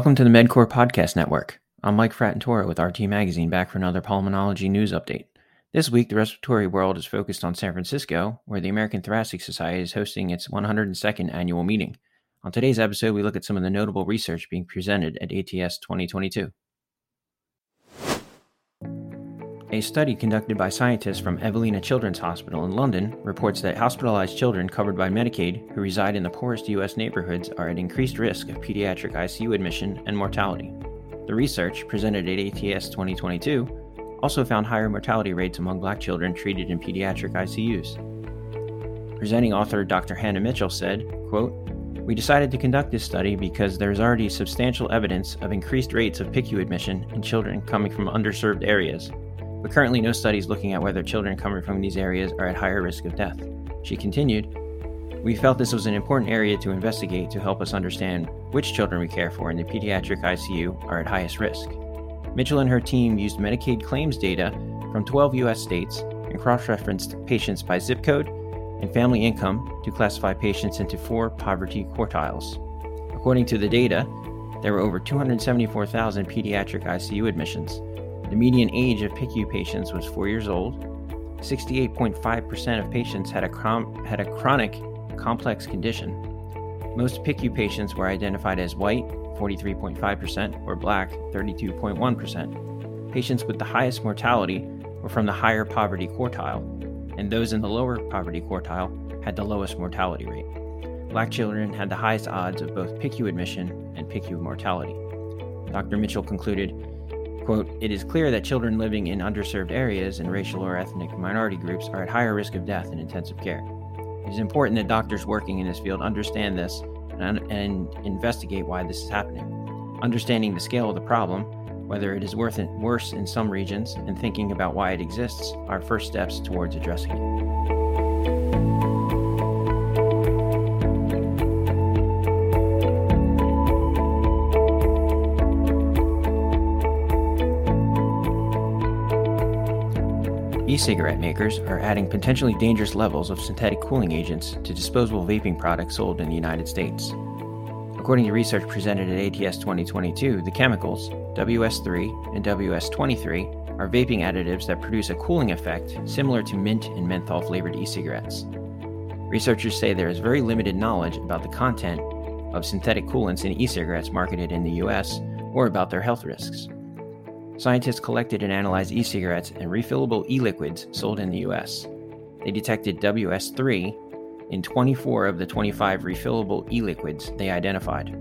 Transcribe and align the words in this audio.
Welcome 0.00 0.14
to 0.14 0.24
the 0.24 0.30
MedQor 0.30 0.66
Podcast 0.66 1.14
Network. 1.14 1.60
I'm 1.82 1.94
Mike 1.94 2.14
Fratantoro 2.14 2.66
with 2.66 2.78
RT 2.78 3.00
Magazine 3.00 3.50
back 3.50 3.68
for 3.68 3.76
another 3.76 4.00
pulmonology 4.00 4.70
news 4.70 4.92
update. 4.92 5.26
This 5.74 5.90
week, 5.90 6.08
the 6.08 6.16
respiratory 6.16 6.66
world 6.66 6.96
is 6.96 7.04
focused 7.04 7.44
on 7.44 7.54
San 7.54 7.74
Francisco, 7.74 8.40
where 8.46 8.62
the 8.62 8.70
American 8.70 9.02
Thoracic 9.02 9.42
Society 9.42 9.82
is 9.82 9.92
hosting 9.92 10.30
its 10.30 10.48
102nd 10.48 11.34
annual 11.34 11.64
meeting. 11.64 11.98
On 12.42 12.50
today's 12.50 12.78
episode, 12.78 13.12
we 13.12 13.22
look 13.22 13.36
at 13.36 13.44
some 13.44 13.58
of 13.58 13.62
the 13.62 13.68
notable 13.68 14.06
research 14.06 14.48
being 14.48 14.64
presented 14.64 15.18
at 15.20 15.32
ATS 15.32 15.78
2022. 15.80 16.50
A 19.72 19.80
study 19.80 20.16
conducted 20.16 20.58
by 20.58 20.68
scientists 20.68 21.20
from 21.20 21.38
Evelina 21.38 21.80
Children's 21.80 22.18
Hospital 22.18 22.64
in 22.64 22.72
London 22.72 23.16
reports 23.22 23.60
that 23.60 23.76
hospitalized 23.76 24.36
children 24.36 24.68
covered 24.68 24.96
by 24.96 25.08
Medicaid 25.08 25.70
who 25.72 25.80
reside 25.80 26.16
in 26.16 26.24
the 26.24 26.28
poorest 26.30 26.68
U.S. 26.70 26.96
neighborhoods 26.96 27.50
are 27.50 27.68
at 27.68 27.78
increased 27.78 28.18
risk 28.18 28.48
of 28.48 28.56
pediatric 28.56 29.12
ICU 29.12 29.54
admission 29.54 30.02
and 30.06 30.16
mortality. 30.16 30.72
The 31.28 31.36
research, 31.36 31.86
presented 31.86 32.28
at 32.28 32.64
ATS 32.64 32.88
2022, 32.88 34.18
also 34.24 34.44
found 34.44 34.66
higher 34.66 34.90
mortality 34.90 35.34
rates 35.34 35.60
among 35.60 35.78
black 35.78 36.00
children 36.00 36.34
treated 36.34 36.68
in 36.68 36.80
pediatric 36.80 37.34
ICUs. 37.34 37.96
Presenting 39.18 39.52
author 39.52 39.84
Dr. 39.84 40.16
Hannah 40.16 40.40
Mitchell 40.40 40.68
said, 40.68 41.06
quote, 41.28 41.52
we 42.00 42.16
decided 42.16 42.50
to 42.50 42.58
conduct 42.58 42.90
this 42.90 43.04
study 43.04 43.36
because 43.36 43.78
there 43.78 43.92
is 43.92 44.00
already 44.00 44.28
substantial 44.28 44.90
evidence 44.90 45.36
of 45.42 45.52
increased 45.52 45.92
rates 45.92 46.18
of 46.18 46.32
PICU 46.32 46.60
admission 46.60 47.06
in 47.14 47.22
children 47.22 47.62
coming 47.62 47.92
from 47.92 48.06
underserved 48.06 48.66
areas 48.66 49.12
but 49.62 49.70
currently 49.70 50.00
no 50.00 50.12
studies 50.12 50.46
looking 50.46 50.72
at 50.72 50.82
whether 50.82 51.02
children 51.02 51.36
coming 51.36 51.62
from 51.62 51.80
these 51.80 51.96
areas 51.96 52.32
are 52.38 52.46
at 52.46 52.56
higher 52.56 52.82
risk 52.82 53.04
of 53.04 53.16
death. 53.16 53.38
She 53.82 53.96
continued, 53.96 54.46
We 55.22 55.36
felt 55.36 55.58
this 55.58 55.72
was 55.72 55.86
an 55.86 55.94
important 55.94 56.30
area 56.30 56.56
to 56.58 56.70
investigate 56.70 57.30
to 57.30 57.40
help 57.40 57.60
us 57.60 57.74
understand 57.74 58.28
which 58.52 58.74
children 58.74 59.00
we 59.00 59.08
care 59.08 59.30
for 59.30 59.50
in 59.50 59.56
the 59.56 59.64
pediatric 59.64 60.22
ICU 60.22 60.84
are 60.84 61.00
at 61.00 61.06
highest 61.06 61.40
risk. 61.40 61.68
Mitchell 62.34 62.60
and 62.60 62.70
her 62.70 62.80
team 62.80 63.18
used 63.18 63.38
Medicaid 63.38 63.82
claims 63.82 64.16
data 64.16 64.50
from 64.92 65.04
12 65.04 65.34
U.S. 65.36 65.60
states 65.60 65.98
and 65.98 66.38
cross 66.38 66.68
referenced 66.68 67.14
patients 67.26 67.62
by 67.62 67.78
zip 67.78 68.02
code 68.02 68.28
and 68.28 68.92
family 68.92 69.24
income 69.24 69.80
to 69.84 69.90
classify 69.90 70.32
patients 70.32 70.80
into 70.80 70.96
four 70.96 71.30
poverty 71.30 71.84
quartiles. 71.84 72.56
According 73.14 73.46
to 73.46 73.58
the 73.58 73.68
data, 73.68 74.06
there 74.62 74.72
were 74.72 74.80
over 74.80 74.98
274,000 74.98 76.28
pediatric 76.28 76.84
ICU 76.84 77.28
admissions, 77.28 77.80
the 78.30 78.36
median 78.36 78.72
age 78.72 79.02
of 79.02 79.10
PICU 79.12 79.50
patients 79.50 79.92
was 79.92 80.06
4 80.06 80.28
years 80.28 80.46
old. 80.46 80.80
68.5% 81.40 82.84
of 82.84 82.90
patients 82.90 83.30
had 83.30 83.42
a, 83.42 84.06
had 84.06 84.20
a 84.20 84.30
chronic 84.38 84.80
complex 85.16 85.66
condition. 85.66 86.12
Most 86.96 87.24
PICU 87.24 87.54
patients 87.54 87.94
were 87.94 88.06
identified 88.06 88.60
as 88.60 88.76
white, 88.76 89.06
43.5%, 89.36 90.66
or 90.66 90.76
black, 90.76 91.10
32.1%. 91.10 93.12
Patients 93.12 93.44
with 93.44 93.58
the 93.58 93.64
highest 93.64 94.04
mortality 94.04 94.64
were 95.02 95.08
from 95.08 95.26
the 95.26 95.32
higher 95.32 95.64
poverty 95.64 96.06
quartile, 96.06 96.62
and 97.18 97.30
those 97.30 97.52
in 97.52 97.60
the 97.60 97.68
lower 97.68 97.98
poverty 98.10 98.40
quartile 98.40 99.24
had 99.24 99.34
the 99.34 99.44
lowest 99.44 99.76
mortality 99.76 100.26
rate. 100.26 100.46
Black 101.08 101.32
children 101.32 101.72
had 101.72 101.88
the 101.88 101.96
highest 101.96 102.28
odds 102.28 102.62
of 102.62 102.76
both 102.76 102.94
PICU 103.00 103.28
admission 103.28 103.92
and 103.96 104.08
PICU 104.08 104.38
mortality. 104.38 104.94
Dr. 105.72 105.96
Mitchell 105.96 106.22
concluded 106.22 106.70
Quote, 107.44 107.68
it 107.80 107.90
is 107.90 108.04
clear 108.04 108.30
that 108.30 108.44
children 108.44 108.78
living 108.78 109.08
in 109.08 109.18
underserved 109.18 109.70
areas 109.70 110.20
and 110.20 110.30
racial 110.30 110.62
or 110.62 110.76
ethnic 110.76 111.16
minority 111.18 111.56
groups 111.56 111.88
are 111.88 112.02
at 112.02 112.08
higher 112.08 112.34
risk 112.34 112.54
of 112.54 112.64
death 112.64 112.92
in 112.92 112.98
intensive 112.98 113.38
care. 113.38 113.64
It 114.26 114.30
is 114.30 114.38
important 114.38 114.76
that 114.76 114.86
doctors 114.86 115.26
working 115.26 115.58
in 115.58 115.66
this 115.66 115.80
field 115.80 116.02
understand 116.02 116.56
this 116.58 116.82
and, 117.18 117.38
and 117.50 117.92
investigate 118.04 118.66
why 118.66 118.84
this 118.84 119.02
is 119.02 119.08
happening. 119.08 119.98
Understanding 120.02 120.54
the 120.54 120.60
scale 120.60 120.88
of 120.90 120.94
the 120.94 121.00
problem, 121.00 121.44
whether 121.88 122.14
it 122.14 122.22
is 122.22 122.36
worse 122.36 122.58
in 122.58 123.26
some 123.26 123.50
regions, 123.50 123.94
and 123.94 124.16
thinking 124.18 124.52
about 124.52 124.74
why 124.74 124.92
it 124.92 125.00
exists 125.00 125.52
are 125.66 125.80
first 125.80 126.06
steps 126.06 126.38
towards 126.38 126.76
addressing 126.76 127.10
it. 127.10 127.79
E 140.70 140.76
cigarette 140.76 141.18
makers 141.18 141.58
are 141.58 141.80
adding 141.80 142.08
potentially 142.08 142.54
dangerous 142.54 142.94
levels 142.94 143.28
of 143.28 143.40
synthetic 143.40 143.80
cooling 143.80 144.12
agents 144.12 144.56
to 144.62 144.72
disposable 144.72 145.26
vaping 145.26 145.58
products 145.58 145.96
sold 145.96 146.20
in 146.20 146.28
the 146.28 146.34
United 146.36 146.68
States. 146.68 147.10
According 147.98 148.26
to 148.26 148.32
research 148.32 148.68
presented 148.68 149.10
at 149.10 149.42
ATS 149.42 149.58
2022, 149.58 150.42
the 150.42 150.50
chemicals, 150.52 151.10
WS3 151.34 152.36
and 152.36 152.44
WS23, 152.44 153.80
are 153.80 153.88
vaping 153.88 154.20
additives 154.20 154.64
that 154.68 154.80
produce 154.80 155.10
a 155.10 155.16
cooling 155.16 155.50
effect 155.50 155.98
similar 156.04 156.40
to 156.44 156.56
mint 156.56 156.86
and 156.86 157.08
menthol 157.08 157.42
flavored 157.42 157.74
e 157.74 157.84
cigarettes. 157.84 158.44
Researchers 159.28 159.76
say 159.76 159.92
there 159.92 160.08
is 160.08 160.20
very 160.20 160.40
limited 160.40 160.76
knowledge 160.76 161.16
about 161.16 161.42
the 161.42 161.48
content 161.48 162.00
of 162.54 162.64
synthetic 162.64 163.06
coolants 163.06 163.44
in 163.44 163.60
e 163.60 163.66
cigarettes 163.66 164.12
marketed 164.12 164.52
in 164.52 164.62
the 164.62 164.84
US 164.84 165.18
or 165.52 165.66
about 165.66 165.90
their 165.90 166.00
health 166.00 166.24
risks. 166.24 166.68
Scientists 167.60 168.00
collected 168.00 168.42
and 168.42 168.50
analyzed 168.50 168.90
e 168.90 169.02
cigarettes 169.02 169.50
and 169.50 169.70
refillable 169.70 170.24
e 170.30 170.40
liquids 170.40 170.86
sold 170.92 171.20
in 171.20 171.30
the 171.30 171.40
US. 171.40 171.86
They 172.42 172.50
detected 172.50 173.02
WS3 173.02 174.50
in 174.50 174.62
24 174.62 175.26
of 175.26 175.36
the 175.36 175.44
25 175.44 176.00
refillable 176.00 176.72
e 176.72 176.80
liquids 176.80 177.30
they 177.36 177.50
identified. 177.50 178.16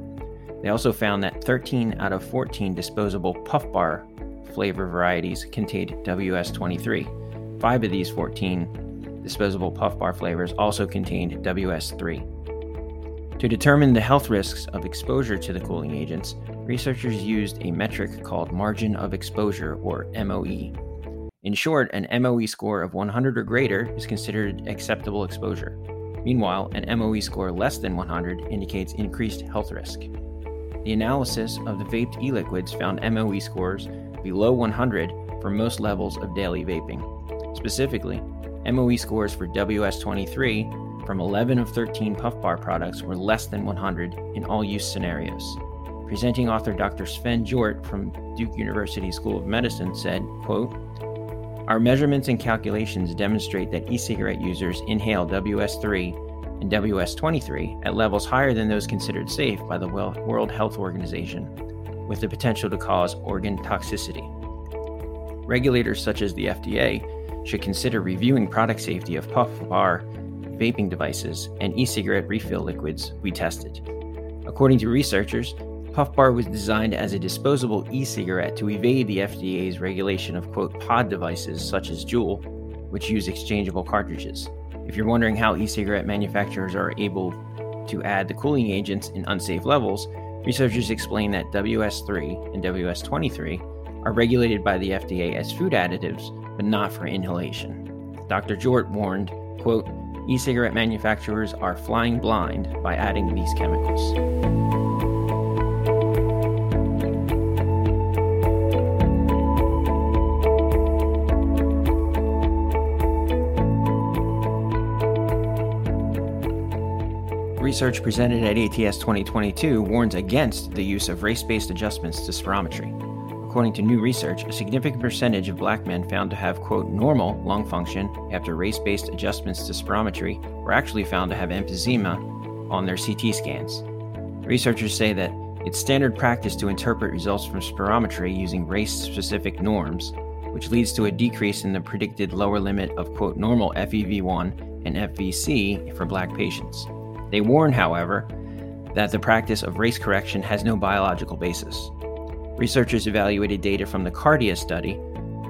They 0.62 0.68
also 0.68 0.92
found 0.92 1.24
that 1.24 1.42
13 1.42 2.02
out 2.02 2.12
of 2.12 2.22
14 2.22 2.76
disposable 2.76 3.34
puff 3.34 3.72
bar 3.72 4.06
flavor 4.54 4.88
varieties 4.88 5.46
contained 5.46 5.92
WS23. 6.06 7.62
Five 7.62 7.86
of 7.86 7.92
these 7.92 8.10
14 8.10 9.22
disposable 9.24 9.72
puff 9.72 9.98
bar 9.98 10.12
flavors 10.12 10.52
also 10.58 10.86
contained 10.86 11.46
WS3. 11.46 12.39
To 13.40 13.48
determine 13.48 13.94
the 13.94 14.02
health 14.02 14.30
risks 14.30 14.66
of 14.74 14.84
exposure 14.84 15.38
to 15.38 15.54
the 15.54 15.62
cooling 15.62 15.96
agents, 15.96 16.36
researchers 16.50 17.24
used 17.24 17.58
a 17.62 17.72
metric 17.72 18.22
called 18.22 18.52
margin 18.52 18.98
of 18.98 19.14
exposure, 19.14 19.76
or 19.76 20.08
MOE. 20.26 21.30
In 21.44 21.54
short, 21.54 21.90
an 21.94 22.22
MOE 22.22 22.46
score 22.48 22.82
of 22.82 22.96
100 22.96 23.38
or 23.38 23.44
greater 23.44 23.96
is 23.96 24.06
considered 24.06 24.68
acceptable 24.68 25.24
exposure. 25.24 25.78
Meanwhile, 26.26 26.70
an 26.76 27.00
MOE 27.00 27.22
score 27.22 27.50
less 27.50 27.78
than 27.78 27.96
100 27.96 28.42
indicates 28.52 28.92
increased 28.96 29.44
health 29.44 29.72
risk. 29.72 30.02
The 30.84 30.92
analysis 30.92 31.60
of 31.66 31.80
the 31.80 31.86
vaped 31.86 32.22
e 32.22 32.34
liquids 32.34 32.74
found 32.74 33.00
MOE 33.14 33.40
scores 33.40 33.88
below 34.22 34.52
100 34.52 35.14
for 35.42 35.50
most 35.50 35.80
levels 35.80 36.18
of 36.18 36.36
daily 36.36 36.66
vaping. 36.66 37.56
Specifically, 37.56 38.20
MOE 38.70 38.98
scores 38.98 39.34
for 39.34 39.48
WS23 39.48 40.89
from 41.10 41.22
11 41.22 41.58
of 41.58 41.68
13 41.72 42.14
Puff 42.14 42.40
Bar 42.40 42.56
products 42.56 43.02
were 43.02 43.16
less 43.16 43.48
than 43.48 43.66
100 43.66 44.14
in 44.36 44.44
all 44.44 44.64
use 44.64 44.88
scenarios. 44.88 45.58
Presenting 46.06 46.48
author 46.48 46.72
Dr. 46.72 47.08
Sven 47.08 47.44
Jordt 47.44 47.84
from 47.84 48.12
Duke 48.36 48.56
University 48.56 49.12
School 49.12 49.36
of 49.36 49.48
Medicine 49.48 49.96
said, 49.96 50.22
quote, 50.44 50.72
Our 51.68 51.80
measurements 51.80 52.28
and 52.28 52.40
calculations 52.40 53.16
demonstrate 53.16 53.72
that 53.72 53.92
e-cigarette 53.92 54.40
users 54.40 54.84
inhale 54.88 55.28
WS3 55.28 56.62
and 56.62 56.72
WS23 56.72 57.88
at 57.88 57.96
levels 57.96 58.28
higher 58.28 58.54
than 58.54 58.70
those 58.70 58.86
considered 58.86 59.32
safe 59.32 59.60
by 59.68 59.80
the 59.80 59.88
World 59.88 60.52
Health 60.52 60.78
Organization, 60.78 61.48
with 62.08 62.20
the 62.20 62.30
potential 62.30 62.70
to 62.70 62.78
cause 62.78 63.16
organ 63.16 63.58
toxicity. 63.64 64.22
Regulators 65.48 66.04
such 66.04 66.22
as 66.22 66.36
the 66.36 66.46
FDA 66.46 67.48
should 67.48 67.64
consider 67.64 68.00
reviewing 68.00 68.48
product 68.48 68.80
safety 68.80 69.16
of 69.16 69.28
puff 69.32 69.50
bar 69.68 70.04
vaping 70.60 70.90
devices 70.90 71.50
and 71.62 71.78
e 71.78 71.86
cigarette 71.86 72.28
refill 72.28 72.62
liquids 72.62 73.14
we 73.22 73.32
tested. 73.32 73.82
According 74.46 74.80
to 74.80 74.90
researchers, 74.90 75.56
Puff 75.94 76.14
Bar 76.14 76.32
was 76.32 76.46
designed 76.46 76.94
as 76.94 77.14
a 77.14 77.20
disposable 77.20 77.88
e 77.92 78.06
cigarette 78.06 78.56
to 78.58 78.70
evade 78.70 79.08
the 79.08 79.20
FDA's 79.20 79.80
regulation 79.80 80.36
of, 80.36 80.52
quote, 80.52 80.80
pod 80.82 81.10
devices 81.10 81.68
such 81.68 81.90
as 81.90 82.06
Juul, 82.06 82.44
which 82.90 83.10
use 83.10 83.28
exchangeable 83.28 83.84
cartridges. 83.84 84.50
If 84.88 84.96
you're 84.96 85.08
wondering 85.08 85.36
how 85.36 85.56
e 85.56 85.68
cigarette 85.68 86.06
manufacturers 86.06 86.76
are 86.76 86.94
able 86.98 87.32
to 87.88 88.04
add 88.04 88.28
the 88.28 88.34
cooling 88.34 88.70
agents 88.70 89.10
in 89.10 89.26
unsafe 89.28 89.66
levels, 89.66 90.08
researchers 90.46 90.90
explain 90.90 91.32
that 91.32 91.46
WS3 91.52 92.54
and 92.54 92.64
WS23 92.64 94.06
are 94.06 94.14
regulated 94.14 94.64
by 94.64 94.78
the 94.78 94.92
FDA 94.92 95.36
as 95.36 95.52
food 95.52 95.74
additives, 95.74 96.30
but 96.56 96.66
not 96.66 96.94
for 96.94 97.06
inhalation. 97.06 98.18
Dr. 98.30 98.56
Jordt 98.56 98.90
warned, 98.90 99.32
quote, 99.60 99.88
e 100.30 100.38
cigarette 100.38 100.76
manufacturers 100.76 101.56
are 101.56 101.76
flying 101.76 102.20
blind 102.20 102.72
by 102.84 102.96
adding 102.96 103.34
these 103.34 103.52
chemicals. 103.56 104.16
research 117.70 118.02
presented 118.02 118.44
at 118.44 118.58
ATS 118.58 118.98
2022 118.98 119.84
warns 119.84 120.16
against 120.16 120.72
the 120.72 120.84
use 120.84 121.08
of 121.08 121.22
race 121.22 121.44
based 121.44 121.70
adjustments 121.70 122.26
to 122.26 122.32
spirometry. 122.32 123.09
According 123.50 123.74
to 123.74 123.82
new 123.82 124.00
research, 124.00 124.44
a 124.44 124.52
significant 124.52 125.02
percentage 125.02 125.50
of 125.50 125.58
black 125.58 125.88
men 125.88 126.08
found 126.08 126.30
to 126.30 126.36
have, 126.36 126.62
quote, 126.62 126.88
normal 126.88 127.42
lung 127.42 127.68
function 127.68 128.08
after 128.32 128.56
race 128.56 128.78
based 128.78 129.10
adjustments 129.10 129.66
to 129.66 129.74
spirometry 129.74 130.40
were 130.62 130.72
actually 130.72 131.04
found 131.04 131.32
to 131.32 131.36
have 131.36 131.50
emphysema 131.50 132.16
on 132.70 132.86
their 132.86 132.96
CT 132.96 133.34
scans. 133.34 133.82
Researchers 134.46 134.96
say 134.96 135.14
that 135.14 135.32
it's 135.66 135.80
standard 135.80 136.16
practice 136.16 136.56
to 136.58 136.68
interpret 136.68 137.12
results 137.12 137.48
from 137.48 137.60
spirometry 137.60 138.38
using 138.38 138.68
race 138.68 138.94
specific 138.94 139.60
norms, 139.60 140.14
which 140.52 140.70
leads 140.70 140.94
to 140.94 141.06
a 141.06 141.12
decrease 141.12 141.64
in 141.64 141.74
the 141.74 141.82
predicted 141.82 142.34
lower 142.34 142.60
limit 142.60 142.92
of, 143.00 143.16
quote, 143.16 143.36
normal 143.36 143.74
FEV1 143.76 144.86
and 144.86 144.96
FVC 144.96 145.98
for 145.98 146.06
black 146.06 146.32
patients. 146.36 146.86
They 147.32 147.42
warn, 147.42 147.74
however, 147.74 148.28
that 148.94 149.12
the 149.12 149.18
practice 149.18 149.64
of 149.64 149.80
race 149.80 149.98
correction 149.98 150.44
has 150.44 150.64
no 150.64 150.78
biological 150.78 151.36
basis. 151.36 151.90
Researchers 152.60 153.08
evaluated 153.08 153.62
data 153.62 153.86
from 153.86 154.04
the 154.04 154.12
CARDIA 154.12 154.58
study, 154.58 154.96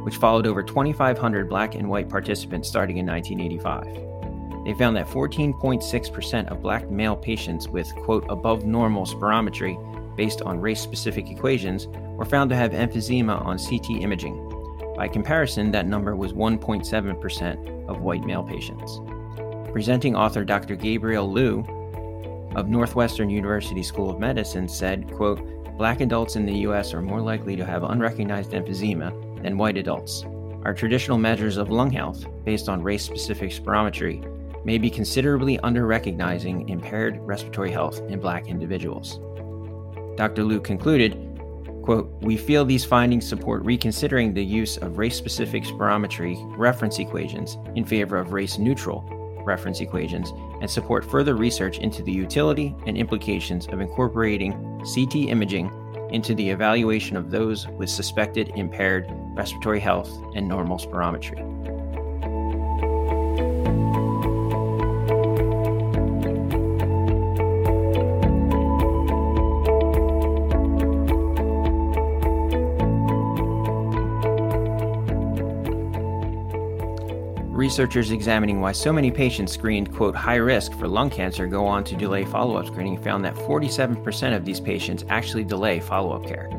which 0.03 0.17
followed 0.17 0.45
over 0.45 0.61
2,500 0.61 1.49
black 1.49 1.73
and 1.73 1.89
white 1.89 2.07
participants 2.07 2.69
starting 2.69 2.97
in 2.97 3.07
1985. 3.07 4.63
They 4.63 4.77
found 4.77 4.95
that 4.95 5.07
14.6% 5.07 6.51
of 6.51 6.61
black 6.61 6.91
male 6.91 7.15
patients 7.15 7.67
with, 7.67 7.91
quote, 7.95 8.25
above 8.29 8.63
normal 8.63 9.07
spirometry 9.07 9.75
based 10.15 10.43
on 10.43 10.61
race 10.61 10.81
specific 10.81 11.31
equations 11.31 11.87
were 11.87 12.25
found 12.25 12.51
to 12.51 12.55
have 12.55 12.73
emphysema 12.73 13.43
on 13.43 13.57
CT 13.57 14.03
imaging. 14.03 14.35
By 14.95 15.07
comparison, 15.07 15.71
that 15.71 15.87
number 15.87 16.15
was 16.15 16.33
1.7% 16.33 17.89
of 17.89 18.01
white 18.01 18.23
male 18.23 18.43
patients. 18.43 18.99
Presenting 19.71 20.15
author 20.15 20.45
Dr. 20.45 20.75
Gabriel 20.75 21.31
Liu 21.31 21.65
of 22.55 22.69
Northwestern 22.69 23.31
University 23.31 23.81
School 23.81 24.11
of 24.11 24.19
Medicine 24.19 24.67
said, 24.67 25.11
quote, 25.11 25.58
Black 25.79 26.01
adults 26.01 26.35
in 26.35 26.45
the 26.45 26.57
US 26.67 26.93
are 26.93 27.01
more 27.01 27.21
likely 27.21 27.55
to 27.55 27.65
have 27.65 27.83
unrecognized 27.83 28.51
emphysema 28.51 29.13
than 29.41 29.57
white 29.57 29.77
adults. 29.77 30.25
Our 30.65 30.73
traditional 30.73 31.17
measures 31.17 31.55
of 31.55 31.69
lung 31.69 31.89
health, 31.89 32.25
based 32.43 32.67
on 32.67 32.83
race 32.83 33.01
specific 33.01 33.51
spirometry, 33.51 34.19
may 34.65 34.77
be 34.77 34.89
considerably 34.89 35.57
under 35.59 35.87
recognizing 35.87 36.67
impaired 36.67 37.19
respiratory 37.21 37.71
health 37.71 38.01
in 38.09 38.19
black 38.19 38.49
individuals. 38.49 39.21
Dr. 40.17 40.43
Liu 40.43 40.59
concluded, 40.59 41.13
quote, 41.81 42.11
We 42.23 42.35
feel 42.35 42.65
these 42.65 42.83
findings 42.83 43.25
support 43.25 43.63
reconsidering 43.63 44.33
the 44.33 44.43
use 44.43 44.75
of 44.75 44.97
race 44.97 45.15
specific 45.15 45.63
spirometry 45.63 46.35
reference 46.57 46.99
equations 46.99 47.57
in 47.75 47.85
favor 47.85 48.17
of 48.17 48.33
race 48.33 48.57
neutral 48.57 49.05
reference 49.45 49.79
equations 49.79 50.33
and 50.61 50.69
support 50.69 51.03
further 51.05 51.35
research 51.35 51.79
into 51.79 52.03
the 52.03 52.11
utility 52.11 52.75
and 52.85 52.97
implications 52.97 53.67
of 53.67 53.81
incorporating 53.81 54.53
CT 54.93 55.15
imaging 55.15 55.71
into 56.11 56.33
the 56.35 56.49
evaluation 56.49 57.15
of 57.15 57.29
those 57.29 57.67
with 57.67 57.89
suspected 57.89 58.51
impaired 58.55 59.07
respiratory 59.35 59.79
health 59.79 60.09
and 60.35 60.47
normal 60.47 60.77
spirometry. 60.77 61.78
Researchers 77.69 78.09
examining 78.09 78.61
why 78.61 78.71
so 78.71 78.91
many 78.91 79.11
patients 79.11 79.53
screened, 79.53 79.93
quote, 79.93 80.15
high 80.15 80.37
risk 80.37 80.73
for 80.73 80.87
lung 80.87 81.07
cancer 81.07 81.45
go 81.45 81.67
on 81.67 81.83
to 81.83 81.95
delay 81.95 82.25
follow 82.25 82.55
up 82.57 82.65
screening 82.65 82.99
found 82.99 83.23
that 83.23 83.35
47% 83.35 84.35
of 84.35 84.43
these 84.43 84.59
patients 84.59 85.05
actually 85.09 85.43
delay 85.43 85.79
follow 85.79 86.13
up 86.13 86.25
care. 86.25 86.49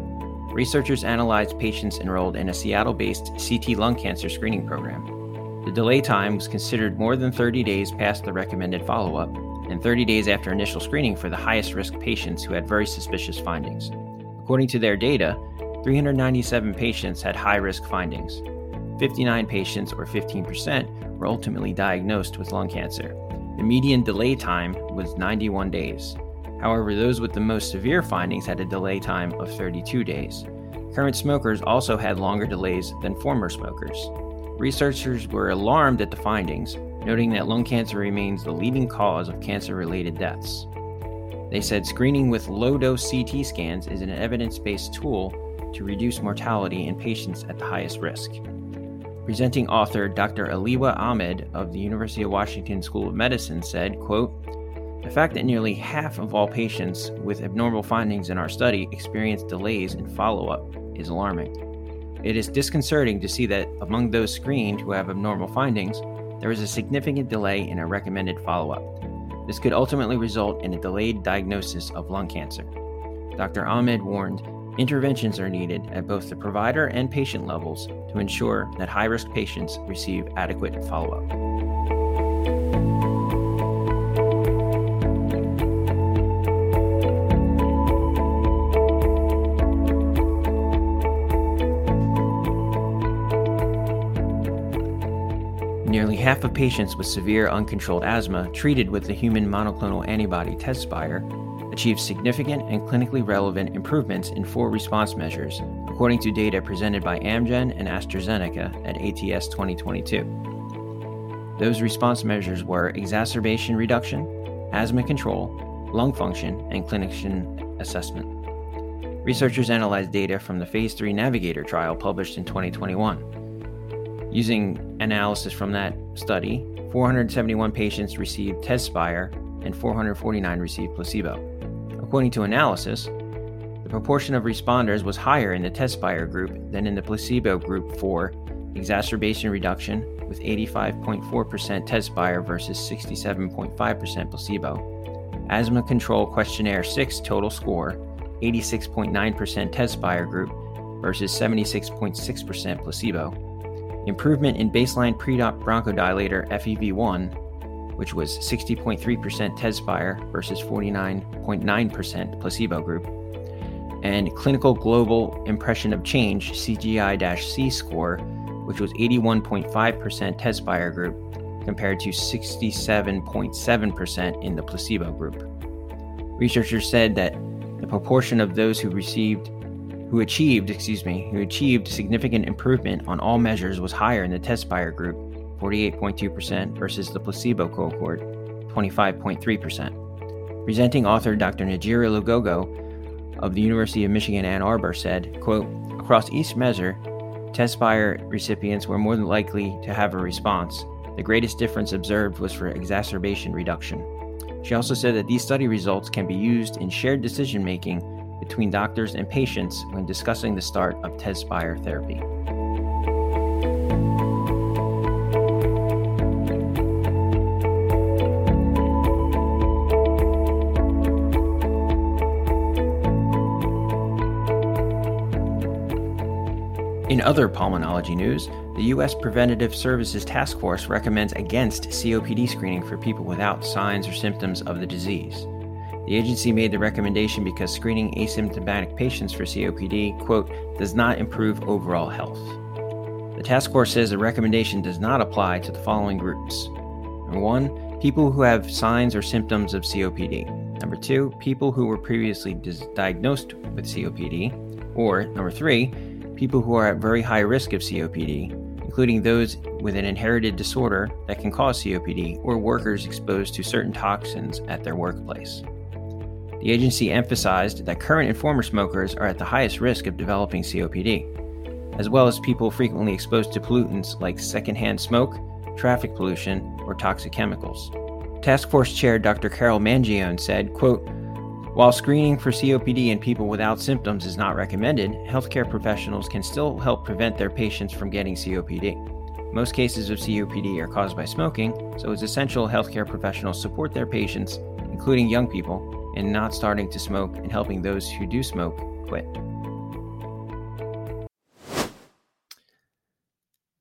Researchers 0.53 1.03
analyzed 1.03 1.59
patients 1.59 1.99
enrolled 1.99 2.37
in 2.37 2.49
a 2.49 2.55
Seattle 2.55 2.95
based 2.95 3.33
CT 3.45 3.71
lung 3.71 3.97
cancer 3.97 4.29
screening 4.29 4.65
program. 4.65 5.65
The 5.65 5.73
delay 5.73 6.01
time 6.01 6.37
was 6.37 6.47
considered 6.47 6.97
more 6.97 7.17
than 7.17 7.33
30 7.33 7.65
days 7.65 7.91
past 7.91 8.23
the 8.23 8.33
recommended 8.33 8.87
follow 8.87 9.17
up 9.17 9.35
and 9.69 9.83
30 9.83 10.05
days 10.05 10.29
after 10.29 10.53
initial 10.53 10.81
screening 10.81 11.17
for 11.17 11.29
the 11.29 11.35
highest 11.35 11.75
risk 11.75 11.99
patients 11.99 12.45
who 12.45 12.55
had 12.55 12.69
very 12.69 12.87
suspicious 12.87 13.41
findings. 13.41 13.91
According 14.39 14.69
to 14.69 14.79
their 14.79 14.97
data, 14.97 15.37
397 15.83 16.73
patients 16.73 17.21
had 17.21 17.35
high 17.35 17.57
risk 17.57 17.85
findings. 17.87 18.43
59 19.01 19.47
patients, 19.47 19.93
or 19.95 20.05
15%, 20.05 21.17
were 21.17 21.27
ultimately 21.27 21.73
diagnosed 21.73 22.39
with 22.39 22.53
lung 22.53 22.69
cancer. 22.69 23.09
The 23.57 23.63
median 23.63 24.05
delay 24.05 24.37
time 24.37 24.75
was 24.95 25.17
91 25.17 25.71
days. 25.71 26.17
However, 26.61 26.95
those 26.95 27.19
with 27.19 27.33
the 27.33 27.41
most 27.41 27.71
severe 27.71 28.03
findings 28.03 28.45
had 28.45 28.61
a 28.61 28.65
delay 28.67 29.01
time 29.01 29.33
of 29.41 29.57
32 29.57 30.05
days. 30.05 30.45
Current 30.95 31.17
smokers 31.17 31.63
also 31.63 31.97
had 31.97 32.21
longer 32.21 32.47
delays 32.47 32.93
than 33.01 33.19
former 33.21 33.49
smokers. 33.49 33.97
Researchers 34.59 35.27
were 35.29 35.49
alarmed 35.49 36.03
at 36.03 36.11
the 36.11 36.19
findings, 36.19 36.77
noting 37.07 37.31
that 37.31 37.49
lung 37.49 37.65
cancer 37.65 37.97
remains 37.97 38.45
the 38.45 38.53
leading 38.53 38.87
cause 38.87 39.31
of 39.31 39.41
cancer 39.41 39.75
related 39.75 40.19
deaths. 40.19 40.67
They 41.51 41.63
said 41.63 41.87
screening 41.87 42.29
with 42.29 42.49
low 42.49 42.77
dose 42.77 43.11
CT 43.11 43.47
scans 43.47 43.87
is 43.87 44.03
an 44.03 44.11
evidence 44.11 44.59
based 44.59 44.93
tool 44.93 45.31
to 45.75 45.85
reduce 45.85 46.21
mortality 46.21 46.87
in 46.87 46.97
patients 46.97 47.45
at 47.49 47.59
the 47.59 47.65
highest 47.65 47.99
risk. 48.01 48.33
Presenting 49.31 49.69
author 49.69 50.09
Dr. 50.09 50.47
Aliwa 50.47 50.99
Ahmed 50.99 51.49
of 51.55 51.73
the 51.73 51.79
University 51.79 52.23
of 52.23 52.33
Washington 52.33 52.83
School 52.83 53.07
of 53.07 53.15
Medicine 53.15 53.63
said, 53.63 53.97
quote, 54.01 54.33
the 55.05 55.09
fact 55.09 55.35
that 55.35 55.45
nearly 55.45 55.73
half 55.73 56.19
of 56.19 56.35
all 56.35 56.49
patients 56.49 57.13
with 57.23 57.45
abnormal 57.45 57.85
findings 57.85 58.31
in 58.31 58.39
our 58.39 58.49
study 58.49 58.89
experienced 58.91 59.47
delays 59.47 59.95
in 59.95 60.09
follow 60.17 60.49
up 60.49 60.75
is 60.99 61.11
alarming. 61.11 61.55
It 62.25 62.35
is 62.35 62.49
disconcerting 62.49 63.21
to 63.21 63.29
see 63.29 63.47
that 63.47 63.69
among 63.83 64.11
those 64.11 64.35
screened 64.35 64.81
who 64.81 64.91
have 64.91 65.09
abnormal 65.09 65.47
findings, 65.47 66.01
there 66.41 66.51
is 66.51 66.61
a 66.61 66.67
significant 66.67 67.29
delay 67.29 67.69
in 67.69 67.79
a 67.79 67.87
recommended 67.87 68.41
follow 68.41 68.73
up. 68.73 69.47
This 69.47 69.61
could 69.61 69.73
ultimately 69.73 70.17
result 70.17 70.61
in 70.65 70.75
a 70.75 70.81
delayed 70.81 71.23
diagnosis 71.23 71.93
of 71.93 72.11
lung 72.11 72.27
cancer. 72.27 72.65
Dr. 73.37 73.65
Ahmed 73.65 74.03
warned 74.03 74.43
Interventions 74.81 75.39
are 75.39 75.51
needed 75.51 75.91
at 75.93 76.07
both 76.07 76.31
the 76.31 76.37
provider 76.37 76.87
and 76.87 77.11
patient 77.11 77.47
levels 77.47 77.87
to 77.87 78.19
ensure 78.19 78.67
that 78.79 78.89
high 78.89 79.05
risk 79.05 79.31
patients 79.35 79.79
receive 79.83 80.27
adequate 80.39 80.83
follow 80.87 81.19
up. 81.19 81.27
Nearly 95.87 96.17
half 96.17 96.43
of 96.43 96.55
patients 96.55 96.97
with 96.97 97.07
severe 97.07 97.51
uncontrolled 97.51 98.03
asthma 98.05 98.49
treated 98.55 98.89
with 98.89 99.05
the 99.05 99.13
human 99.13 99.47
monoclonal 99.47 100.09
antibody 100.09 100.57
Tezspire 100.57 101.40
achieved 101.73 102.01
significant 102.01 102.63
and 102.71 102.83
clinically 102.83 103.27
relevant 103.27 103.75
improvements 103.77 104.31
in 104.31 104.45
four 104.45 104.71
response 104.71 105.17
measures, 105.17 105.61
according 105.89 106.19
to 106.21 106.33
data 106.33 106.61
presented 106.61 107.03
by 107.03 107.19
Amgen 107.21 107.73
and 107.79 107.89
AstraZeneca 107.89 108.75
at 108.87 108.97
ATS 108.97 109.49
2022. 109.49 111.57
Those 111.59 111.83
response 111.83 112.25
measures 112.25 112.65
were 112.65 112.91
exacerbation 112.91 113.77
reduction, 113.77 114.27
asthma 114.73 115.03
control, 115.03 115.89
lung 115.93 116.13
function, 116.13 116.61
and 116.71 116.85
clinician 116.85 117.81
assessment. 117.81 118.27
Researchers 119.23 119.69
analyzed 119.69 120.11
data 120.11 120.39
from 120.39 120.59
the 120.59 120.65
Phase 120.65 120.95
3 120.95 121.13
Navigator 121.13 121.63
trial 121.63 121.95
published 121.95 122.39
in 122.39 122.45
2021. 122.45 124.31
Using 124.33 124.97
analysis 125.01 125.53
from 125.53 125.73
that 125.73 125.95
study, 126.15 126.65
471 126.93 127.73
patients 127.73 128.17
received 128.17 128.65
Tezspire 128.65 129.35
and 129.65 129.77
449 129.77 130.59
received 130.59 130.95
placebo. 130.95 131.60
According 132.11 132.33
to 132.33 132.43
analysis, 132.43 133.05
the 133.05 133.89
proportion 133.89 134.35
of 134.35 134.43
responders 134.43 135.05
was 135.05 135.17
higher 135.17 135.53
in 135.53 135.63
the 135.63 135.71
Tezspire 135.71 136.29
group 136.29 136.73
than 136.73 136.85
in 136.85 136.97
the 136.97 137.03
placebo 137.03 137.57
group 137.57 138.01
for 138.01 138.33
exacerbation 138.75 139.49
reduction, 139.49 140.01
with 140.27 140.41
85.4% 140.41 141.87
Tezspire 141.87 142.45
versus 142.45 142.77
67.5% 142.77 144.29
placebo. 144.29 145.47
Asthma 145.51 145.85
Control 145.85 146.27
Questionnaire 146.27 146.83
6 146.83 147.21
total 147.21 147.49
score, 147.49 147.93
86.9% 148.43 149.73
Tezspire 149.73 150.29
group 150.29 150.51
versus 151.01 151.31
76.6% 151.31 152.83
placebo. 152.83 154.05
Improvement 154.09 154.57
in 154.57 154.69
baseline 154.69 155.17
pre-op 155.17 155.61
bronchodilator 155.61 156.49
FEV1 156.49 157.50
which 158.01 158.15
was 158.15 158.39
60.3% 158.39 158.99
Tezspire 159.59 160.33
versus 160.33 160.59
49.9% 160.63 162.41
placebo 162.41 162.81
group, 162.81 163.05
and 164.03 164.35
Clinical 164.35 164.73
Global 164.73 165.45
Impression 165.45 165.93
of 165.93 166.03
Change 166.03 166.53
CGI 166.53 167.39
C 167.39 167.69
score, 167.69 168.17
which 168.65 168.81
was 168.81 168.91
81.5% 168.95 170.41
Tezspire 170.41 170.95
group 170.95 171.15
compared 171.67 172.01
to 172.01 172.09
67.7% 172.09 174.43
in 174.43 174.57
the 174.57 174.63
placebo 174.63 175.13
group. 175.13 175.47
Researchers 176.41 176.89
said 176.89 177.15
that 177.17 177.35
the 177.83 177.87
proportion 177.87 178.41
of 178.41 178.55
those 178.55 178.81
who 178.81 178.89
received 178.89 179.51
who 180.11 180.21
achieved, 180.21 180.71
excuse 180.71 181.05
me, 181.05 181.29
who 181.31 181.43
achieved 181.43 181.87
significant 181.87 182.47
improvement 182.47 183.07
on 183.07 183.21
all 183.21 183.39
measures 183.39 183.79
was 183.79 183.93
higher 183.93 184.25
in 184.25 184.31
the 184.31 184.39
Tezspire 184.39 184.97
group, 184.97 185.30
48.2% 185.61 186.77
versus 186.77 187.11
the 187.11 187.21
placebo 187.21 187.69
cohort, 187.69 188.21
25.3%. 188.71 190.65
Presenting 190.65 191.07
author 191.07 191.37
Dr. 191.37 191.65
Njira 191.65 192.09
Lugogo 192.09 193.39
of 193.41 193.55
the 193.55 193.61
University 193.61 194.05
of 194.05 194.11
Michigan 194.11 194.45
Ann 194.45 194.63
Arbor 194.63 194.93
said, 194.93 195.41
quote, 195.41 195.67
across 195.99 196.31
each 196.31 196.57
measure, 196.57 196.97
Tezspire 197.53 198.21
recipients 198.31 198.87
were 198.87 198.99
more 198.99 199.17
than 199.17 199.27
likely 199.27 199.77
to 199.83 199.93
have 199.93 200.15
a 200.15 200.19
response. 200.19 200.85
The 201.17 201.23
greatest 201.23 201.59
difference 201.59 201.93
observed 201.93 202.39
was 202.39 202.53
for 202.53 202.69
exacerbation 202.69 203.53
reduction. 203.53 204.05
She 204.63 204.75
also 204.75 204.95
said 204.95 205.15
that 205.15 205.27
these 205.27 205.43
study 205.43 205.67
results 205.69 206.09
can 206.09 206.27
be 206.27 206.35
used 206.35 206.77
in 206.77 206.91
shared 206.91 207.23
decision 207.23 207.65
making 207.65 208.01
between 208.41 208.71
doctors 208.71 209.15
and 209.15 209.29
patients 209.29 209.85
when 209.91 210.07
discussing 210.07 210.55
the 210.55 210.63
start 210.63 210.97
of 211.03 211.17
Tezspire 211.17 211.83
therapy. 211.83 212.21
In 227.21 227.27
other 227.27 227.51
pulmonology 227.51 228.17
news, 228.17 228.47
the 228.77 228.85
U.S. 228.95 229.15
Preventative 229.15 229.75
Services 229.75 230.25
Task 230.25 230.59
Force 230.59 230.87
recommends 230.87 231.35
against 231.35 231.91
COPD 231.91 232.49
screening 232.49 232.83
for 232.83 232.97
people 232.97 233.27
without 233.27 233.63
signs 233.63 234.09
or 234.09 234.15
symptoms 234.15 234.63
of 234.63 234.81
the 234.81 234.87
disease. 234.87 235.45
The 236.07 236.17
agency 236.17 236.51
made 236.51 236.73
the 236.73 236.79
recommendation 236.79 237.45
because 237.45 237.75
screening 237.75 238.15
asymptomatic 238.15 238.97
patients 238.97 239.35
for 239.35 239.45
COPD, 239.45 240.19
quote, 240.25 240.51
does 240.79 240.95
not 240.95 241.19
improve 241.19 241.63
overall 241.65 242.09
health. 242.09 242.39
The 243.37 243.43
task 243.45 243.71
force 243.71 243.93
says 243.93 244.09
the 244.09 244.17
recommendation 244.17 244.81
does 244.81 244.99
not 244.99 245.21
apply 245.21 245.59
to 245.59 245.73
the 245.73 245.81
following 245.81 246.17
groups. 246.17 246.69
Number 246.69 247.41
one, 247.41 248.01
people 248.01 248.33
who 248.33 248.41
have 248.41 248.71
signs 248.71 249.15
or 249.15 249.21
symptoms 249.21 249.75
of 249.75 249.83
COPD. 249.83 250.81
Number 250.81 250.97
two, 250.97 251.35
people 251.39 251.71
who 251.71 251.85
were 251.85 251.99
previously 251.99 252.55
dis- 252.55 252.87
diagnosed 252.95 253.53
with 253.53 253.85
COPD. 253.85 254.71
Or 254.97 255.25
number 255.25 255.51
three, 255.51 255.93
people 256.41 256.63
who 256.63 256.73
are 256.75 256.87
at 256.87 256.97
very 256.97 257.21
high 257.21 257.41
risk 257.41 257.75
of 257.75 257.83
COPD, 257.83 258.51
including 258.83 259.21
those 259.21 259.59
with 259.83 259.95
an 259.95 260.07
inherited 260.07 260.57
disorder 260.57 261.11
that 261.27 261.39
can 261.39 261.51
cause 261.51 261.85
COPD 261.85 262.41
or 262.43 262.57
workers 262.57 263.05
exposed 263.05 263.53
to 263.53 263.63
certain 263.63 263.93
toxins 263.93 264.61
at 264.61 264.83
their 264.83 264.97
workplace. 264.97 265.63
The 266.63 266.71
agency 266.71 267.13
emphasized 267.13 267.85
that 267.85 268.01
current 268.01 268.31
and 268.31 268.39
former 268.39 268.63
smokers 268.63 269.15
are 269.15 269.27
at 269.27 269.37
the 269.37 269.45
highest 269.45 269.83
risk 269.83 270.07
of 270.07 270.17
developing 270.17 270.63
COPD, 270.63 271.99
as 271.99 272.09
well 272.09 272.27
as 272.27 272.41
people 272.41 272.71
frequently 272.71 273.13
exposed 273.13 273.53
to 273.53 273.61
pollutants 273.61 274.19
like 274.23 274.39
secondhand 274.39 274.99
smoke, 274.99 275.37
traffic 275.77 276.17
pollution, 276.17 276.63
or 276.87 276.95
toxic 276.95 277.33
chemicals. 277.33 277.91
Task 278.43 278.71
Force 278.71 278.95
Chair 278.95 279.19
Dr. 279.19 279.51
Carol 279.51 279.79
Mangione 279.79 280.41
said, 280.41 280.73
quote, 280.73 281.07
while 281.75 281.93
screening 281.93 282.37
for 282.37 282.51
COPD 282.51 283.09
in 283.09 283.19
people 283.19 283.47
without 283.47 283.81
symptoms 283.81 284.27
is 284.27 284.37
not 284.37 284.57
recommended, 284.57 285.13
healthcare 285.29 285.69
professionals 285.69 286.29
can 286.29 286.43
still 286.43 286.77
help 286.79 287.05
prevent 287.05 287.39
their 287.39 287.49
patients 287.49 287.93
from 287.93 288.11
getting 288.11 288.35
COPD. 288.35 289.53
Most 289.53 289.73
cases 289.73 290.11
of 290.11 290.19
COPD 290.19 290.79
are 290.81 290.89
caused 290.89 291.17
by 291.17 291.25
smoking, 291.25 291.73
so 291.99 292.11
it's 292.11 292.23
essential 292.23 292.69
healthcare 292.69 293.07
professionals 293.07 293.61
support 293.61 293.93
their 293.93 294.07
patients, 294.07 294.59
including 294.91 295.29
young 295.29 295.47
people, 295.47 296.13
in 296.17 296.33
not 296.33 296.55
starting 296.55 296.91
to 296.91 296.99
smoke 296.99 297.37
and 297.37 297.53
helping 297.53 297.83
those 297.83 298.11
who 298.11 298.27
do 298.27 298.43
smoke 298.43 298.77
quit. 299.07 299.27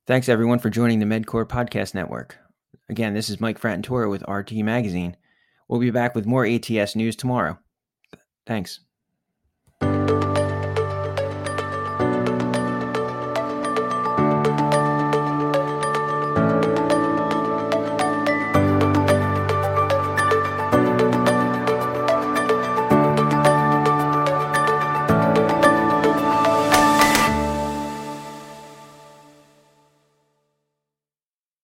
Thanks 0.06 0.30
everyone 0.30 0.60
for 0.60 0.70
joining 0.70 1.00
the 1.00 1.06
MedQor 1.06 1.46
Podcast 1.46 1.94
Network. 1.94 2.38
Again, 2.88 3.14
this 3.14 3.30
is 3.30 3.40
Mike 3.40 3.60
Fratantoro 3.60 4.10
with 4.10 4.28
RT 4.28 4.54
Magazine. 4.64 5.18
We'll 5.68 5.80
be 5.80 5.92
back 5.92 6.16
with 6.16 6.26
more 6.26 6.46
ATS 6.46 6.96
news 6.96 7.16
tomorrow. 7.16 7.60
Thanks. 8.50 8.80